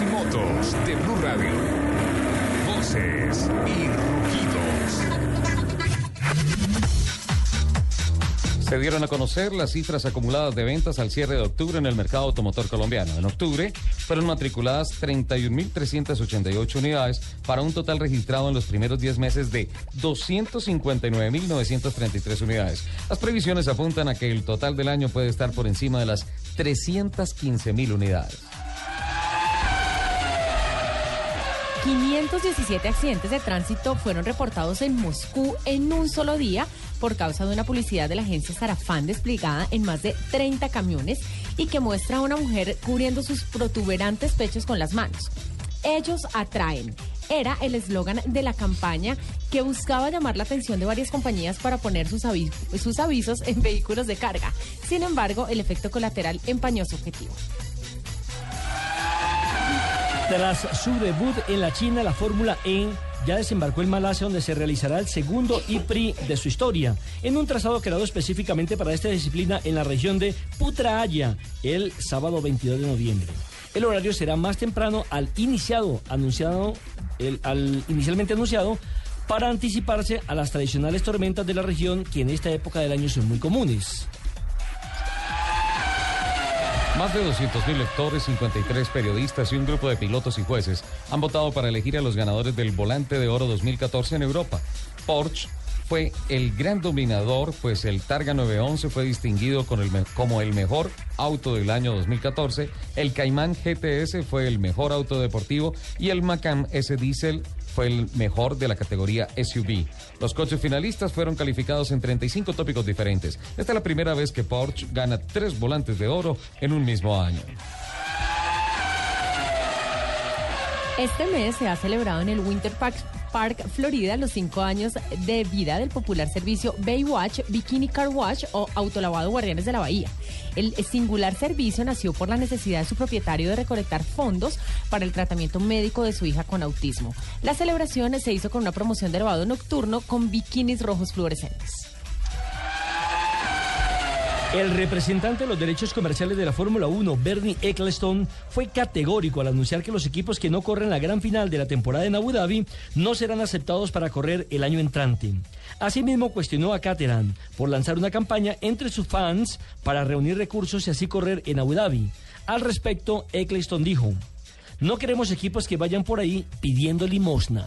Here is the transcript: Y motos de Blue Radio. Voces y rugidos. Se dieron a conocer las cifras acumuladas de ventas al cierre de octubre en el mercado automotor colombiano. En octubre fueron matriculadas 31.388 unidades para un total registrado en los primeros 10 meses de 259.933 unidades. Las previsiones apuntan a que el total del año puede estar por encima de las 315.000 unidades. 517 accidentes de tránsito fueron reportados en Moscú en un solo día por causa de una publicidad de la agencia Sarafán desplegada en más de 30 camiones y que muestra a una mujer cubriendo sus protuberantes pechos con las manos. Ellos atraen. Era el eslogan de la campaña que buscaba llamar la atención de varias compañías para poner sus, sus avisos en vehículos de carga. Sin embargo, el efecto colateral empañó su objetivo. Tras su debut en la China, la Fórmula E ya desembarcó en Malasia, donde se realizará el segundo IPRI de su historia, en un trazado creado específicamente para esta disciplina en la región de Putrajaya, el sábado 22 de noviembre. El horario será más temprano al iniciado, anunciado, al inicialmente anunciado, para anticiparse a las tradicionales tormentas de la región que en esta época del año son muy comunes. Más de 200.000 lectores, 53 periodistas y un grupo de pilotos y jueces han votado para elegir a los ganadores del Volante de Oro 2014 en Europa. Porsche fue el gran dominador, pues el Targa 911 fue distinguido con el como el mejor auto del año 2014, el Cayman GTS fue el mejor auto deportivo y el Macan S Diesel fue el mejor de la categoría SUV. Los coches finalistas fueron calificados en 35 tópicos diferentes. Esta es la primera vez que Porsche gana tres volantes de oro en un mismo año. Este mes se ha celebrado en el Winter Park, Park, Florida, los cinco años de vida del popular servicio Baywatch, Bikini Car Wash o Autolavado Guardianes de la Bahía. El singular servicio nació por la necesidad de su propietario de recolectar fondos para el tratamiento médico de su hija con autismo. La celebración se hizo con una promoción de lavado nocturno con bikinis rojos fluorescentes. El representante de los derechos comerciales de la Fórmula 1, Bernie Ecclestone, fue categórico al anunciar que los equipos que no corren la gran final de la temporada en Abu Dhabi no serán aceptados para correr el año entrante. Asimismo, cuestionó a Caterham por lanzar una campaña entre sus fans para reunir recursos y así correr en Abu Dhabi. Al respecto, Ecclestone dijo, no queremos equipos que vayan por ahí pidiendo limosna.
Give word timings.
Y 0.00 0.04
motos 0.06 0.72
de 0.86 0.94
Blue 0.96 1.16
Radio. 1.22 1.52
Voces 2.66 3.48
y 3.66 3.86
rugidos. 3.86 5.04
Se 8.68 8.78
dieron 8.78 9.04
a 9.04 9.08
conocer 9.08 9.52
las 9.52 9.72
cifras 9.72 10.06
acumuladas 10.06 10.54
de 10.54 10.64
ventas 10.64 10.98
al 10.98 11.10
cierre 11.10 11.34
de 11.36 11.42
octubre 11.42 11.76
en 11.78 11.84
el 11.86 11.94
mercado 11.94 12.24
automotor 12.24 12.66
colombiano. 12.68 13.14
En 13.16 13.24
octubre 13.24 13.72
fueron 13.98 14.26
matriculadas 14.26 15.00
31.388 15.00 16.76
unidades 16.76 17.20
para 17.46 17.62
un 17.62 17.72
total 17.72 18.00
registrado 18.00 18.48
en 18.48 18.54
los 18.54 18.64
primeros 18.64 18.98
10 18.98 19.18
meses 19.18 19.52
de 19.52 19.68
259.933 20.00 22.42
unidades. 22.42 22.82
Las 23.08 23.18
previsiones 23.18 23.68
apuntan 23.68 24.08
a 24.08 24.14
que 24.14 24.32
el 24.32 24.42
total 24.44 24.76
del 24.76 24.88
año 24.88 25.08
puede 25.08 25.28
estar 25.28 25.52
por 25.52 25.68
encima 25.68 26.00
de 26.00 26.06
las 26.06 26.26
315.000 26.56 27.92
unidades. 27.92 28.53
517 31.84 32.88
accidentes 32.88 33.30
de 33.30 33.40
tránsito 33.40 33.94
fueron 33.94 34.24
reportados 34.24 34.80
en 34.80 34.96
Moscú 34.96 35.54
en 35.66 35.92
un 35.92 36.08
solo 36.08 36.38
día 36.38 36.66
por 36.98 37.14
causa 37.14 37.44
de 37.44 37.52
una 37.52 37.64
publicidad 37.64 38.08
de 38.08 38.14
la 38.14 38.22
agencia 38.22 38.54
Sarafán 38.54 39.06
desplegada 39.06 39.68
en 39.70 39.82
más 39.82 40.02
de 40.02 40.16
30 40.30 40.70
camiones 40.70 41.18
y 41.58 41.66
que 41.66 41.80
muestra 41.80 42.16
a 42.16 42.20
una 42.22 42.36
mujer 42.36 42.78
cubriendo 42.86 43.22
sus 43.22 43.44
protuberantes 43.44 44.32
pechos 44.32 44.64
con 44.64 44.78
las 44.78 44.94
manos. 44.94 45.30
Ellos 45.82 46.22
atraen. 46.32 46.94
Era 47.28 47.58
el 47.60 47.74
eslogan 47.74 48.20
de 48.24 48.42
la 48.42 48.54
campaña 48.54 49.18
que 49.50 49.60
buscaba 49.60 50.08
llamar 50.08 50.38
la 50.38 50.44
atención 50.44 50.80
de 50.80 50.86
varias 50.86 51.10
compañías 51.10 51.58
para 51.58 51.76
poner 51.76 52.08
sus, 52.08 52.22
sus 52.80 52.98
avisos 52.98 53.42
en 53.46 53.60
vehículos 53.60 54.06
de 54.06 54.16
carga. 54.16 54.52
Sin 54.88 55.02
embargo, 55.02 55.48
el 55.48 55.60
efecto 55.60 55.90
colateral 55.90 56.40
empañó 56.46 56.86
su 56.86 56.96
objetivo. 56.96 57.34
Tras 60.28 60.66
su 60.82 60.98
debut 61.00 61.36
en 61.48 61.60
la 61.60 61.70
China, 61.72 62.02
la 62.02 62.14
Fórmula 62.14 62.56
E 62.64 62.88
ya 63.26 63.36
desembarcó 63.36 63.82
en 63.82 63.90
Malasia, 63.90 64.24
donde 64.24 64.40
se 64.40 64.54
realizará 64.54 64.98
el 64.98 65.06
segundo 65.06 65.62
IPRI 65.68 66.14
de 66.26 66.36
su 66.36 66.48
historia, 66.48 66.96
en 67.22 67.36
un 67.36 67.46
trazado 67.46 67.80
creado 67.80 68.02
específicamente 68.02 68.76
para 68.76 68.94
esta 68.94 69.08
disciplina 69.08 69.60
en 69.64 69.74
la 69.74 69.84
región 69.84 70.18
de 70.18 70.34
Putrajaya, 70.58 71.36
el 71.62 71.92
sábado 71.98 72.40
22 72.40 72.80
de 72.80 72.86
noviembre. 72.86 73.28
El 73.74 73.84
horario 73.84 74.12
será 74.12 74.36
más 74.36 74.56
temprano 74.56 75.04
al 75.10 75.28
iniciado, 75.36 76.00
anunciado, 76.08 76.72
al 77.42 77.84
inicialmente 77.88 78.32
anunciado, 78.32 78.78
para 79.28 79.48
anticiparse 79.48 80.20
a 80.26 80.34
las 80.34 80.50
tradicionales 80.50 81.02
tormentas 81.02 81.46
de 81.46 81.54
la 81.54 81.62
región 81.62 82.04
que 82.04 82.22
en 82.22 82.30
esta 82.30 82.50
época 82.50 82.80
del 82.80 82.92
año 82.92 83.08
son 83.08 83.28
muy 83.28 83.38
comunes. 83.38 84.08
Más 86.98 87.12
de 87.12 87.28
200.000 87.28 87.76
lectores, 87.76 88.22
53 88.22 88.88
periodistas 88.88 89.52
y 89.52 89.56
un 89.56 89.66
grupo 89.66 89.88
de 89.88 89.96
pilotos 89.96 90.38
y 90.38 90.44
jueces 90.44 90.84
han 91.10 91.20
votado 91.20 91.50
para 91.50 91.68
elegir 91.68 91.98
a 91.98 92.00
los 92.00 92.14
ganadores 92.14 92.54
del 92.54 92.70
Volante 92.70 93.18
de 93.18 93.26
Oro 93.26 93.46
2014 93.46 94.14
en 94.14 94.22
Europa. 94.22 94.60
Porsche 95.04 95.48
fue 95.94 96.10
el 96.28 96.56
gran 96.56 96.80
dominador, 96.80 97.54
pues 97.62 97.84
el 97.84 98.00
Targa 98.00 98.34
911 98.34 98.90
fue 98.90 99.04
distinguido 99.04 99.64
con 99.64 99.80
el 99.80 99.92
como 100.14 100.40
el 100.40 100.52
mejor 100.52 100.90
auto 101.16 101.54
del 101.54 101.70
año 101.70 101.94
2014, 101.94 102.68
el 102.96 103.12
Cayman 103.12 103.54
GTS 103.54 104.26
fue 104.28 104.48
el 104.48 104.58
mejor 104.58 104.90
auto 104.90 105.20
deportivo 105.20 105.72
y 106.00 106.10
el 106.10 106.22
Macan 106.22 106.66
S 106.72 106.96
Diesel 106.96 107.44
fue 107.76 107.86
el 107.86 108.08
mejor 108.16 108.56
de 108.56 108.66
la 108.66 108.74
categoría 108.74 109.28
SUV. 109.40 109.86
Los 110.18 110.34
coches 110.34 110.60
finalistas 110.60 111.12
fueron 111.12 111.36
calificados 111.36 111.92
en 111.92 112.00
35 112.00 112.54
tópicos 112.54 112.84
diferentes. 112.84 113.38
Esta 113.56 113.70
es 113.70 113.74
la 113.74 113.84
primera 113.84 114.14
vez 114.14 114.32
que 114.32 114.42
Porsche 114.42 114.88
gana 114.92 115.18
tres 115.18 115.60
volantes 115.60 116.00
de 116.00 116.08
oro 116.08 116.36
en 116.60 116.72
un 116.72 116.84
mismo 116.84 117.22
año. 117.22 117.40
Este 120.98 121.26
mes 121.26 121.54
se 121.54 121.68
ha 121.68 121.76
celebrado 121.76 122.20
en 122.20 122.30
el 122.30 122.40
Winter 122.40 122.72
Park, 122.72 122.96
Park, 123.34 123.66
Florida, 123.68 124.16
los 124.16 124.30
cinco 124.30 124.62
años 124.62 124.92
de 125.26 125.42
vida 125.42 125.80
del 125.80 125.88
popular 125.88 126.28
servicio 126.28 126.72
Baywatch, 126.78 127.40
Bikini 127.48 127.88
Car 127.88 128.08
Wash 128.08 128.44
o 128.52 128.68
Autolavado 128.76 129.28
Guardianes 129.28 129.64
de 129.64 129.72
la 129.72 129.80
Bahía. 129.80 130.08
El 130.54 130.72
singular 130.84 131.34
servicio 131.34 131.84
nació 131.84 132.12
por 132.12 132.28
la 132.28 132.36
necesidad 132.36 132.78
de 132.78 132.84
su 132.84 132.94
propietario 132.94 133.50
de 133.50 133.56
recolectar 133.56 134.04
fondos 134.04 134.60
para 134.88 135.04
el 135.04 135.10
tratamiento 135.10 135.58
médico 135.58 136.04
de 136.04 136.12
su 136.12 136.26
hija 136.26 136.44
con 136.44 136.62
autismo. 136.62 137.12
La 137.42 137.54
celebración 137.54 138.20
se 138.20 138.32
hizo 138.32 138.50
con 138.50 138.62
una 138.62 138.70
promoción 138.70 139.10
de 139.10 139.18
lavado 139.18 139.46
nocturno 139.46 140.00
con 140.00 140.30
bikinis 140.30 140.80
rojos 140.80 141.12
fluorescentes. 141.12 141.83
El 144.54 144.70
representante 144.70 145.42
de 145.42 145.48
los 145.48 145.58
derechos 145.58 145.92
comerciales 145.92 146.36
de 146.36 146.44
la 146.44 146.52
Fórmula 146.52 146.86
1, 146.86 147.18
Bernie 147.20 147.56
Ecclestone, 147.60 148.28
fue 148.48 148.68
categórico 148.68 149.40
al 149.40 149.48
anunciar 149.48 149.82
que 149.82 149.90
los 149.90 150.06
equipos 150.06 150.38
que 150.38 150.48
no 150.48 150.62
corren 150.62 150.90
la 150.90 151.00
gran 151.00 151.20
final 151.20 151.50
de 151.50 151.58
la 151.58 151.66
temporada 151.66 152.06
en 152.06 152.14
Abu 152.14 152.30
Dhabi 152.30 152.64
no 152.94 153.16
serán 153.16 153.40
aceptados 153.40 153.90
para 153.90 154.10
correr 154.10 154.46
el 154.50 154.62
año 154.62 154.78
entrante. 154.78 155.32
Asimismo, 155.80 156.28
cuestionó 156.28 156.72
a 156.72 156.78
Caterham 156.78 157.34
por 157.56 157.68
lanzar 157.68 157.98
una 157.98 158.12
campaña 158.12 158.56
entre 158.60 158.90
sus 158.90 159.08
fans 159.08 159.58
para 159.82 160.04
reunir 160.04 160.38
recursos 160.38 160.86
y 160.86 160.90
así 160.90 161.08
correr 161.08 161.42
en 161.46 161.58
Abu 161.58 161.74
Dhabi. 161.74 162.12
Al 162.46 162.60
respecto, 162.60 163.26
Ecclestone 163.32 163.84
dijo, 163.84 164.14
no 164.78 164.98
queremos 164.98 165.32
equipos 165.32 165.66
que 165.66 165.76
vayan 165.76 166.04
por 166.04 166.20
ahí 166.20 166.46
pidiendo 166.60 167.08
limosna. 167.08 167.66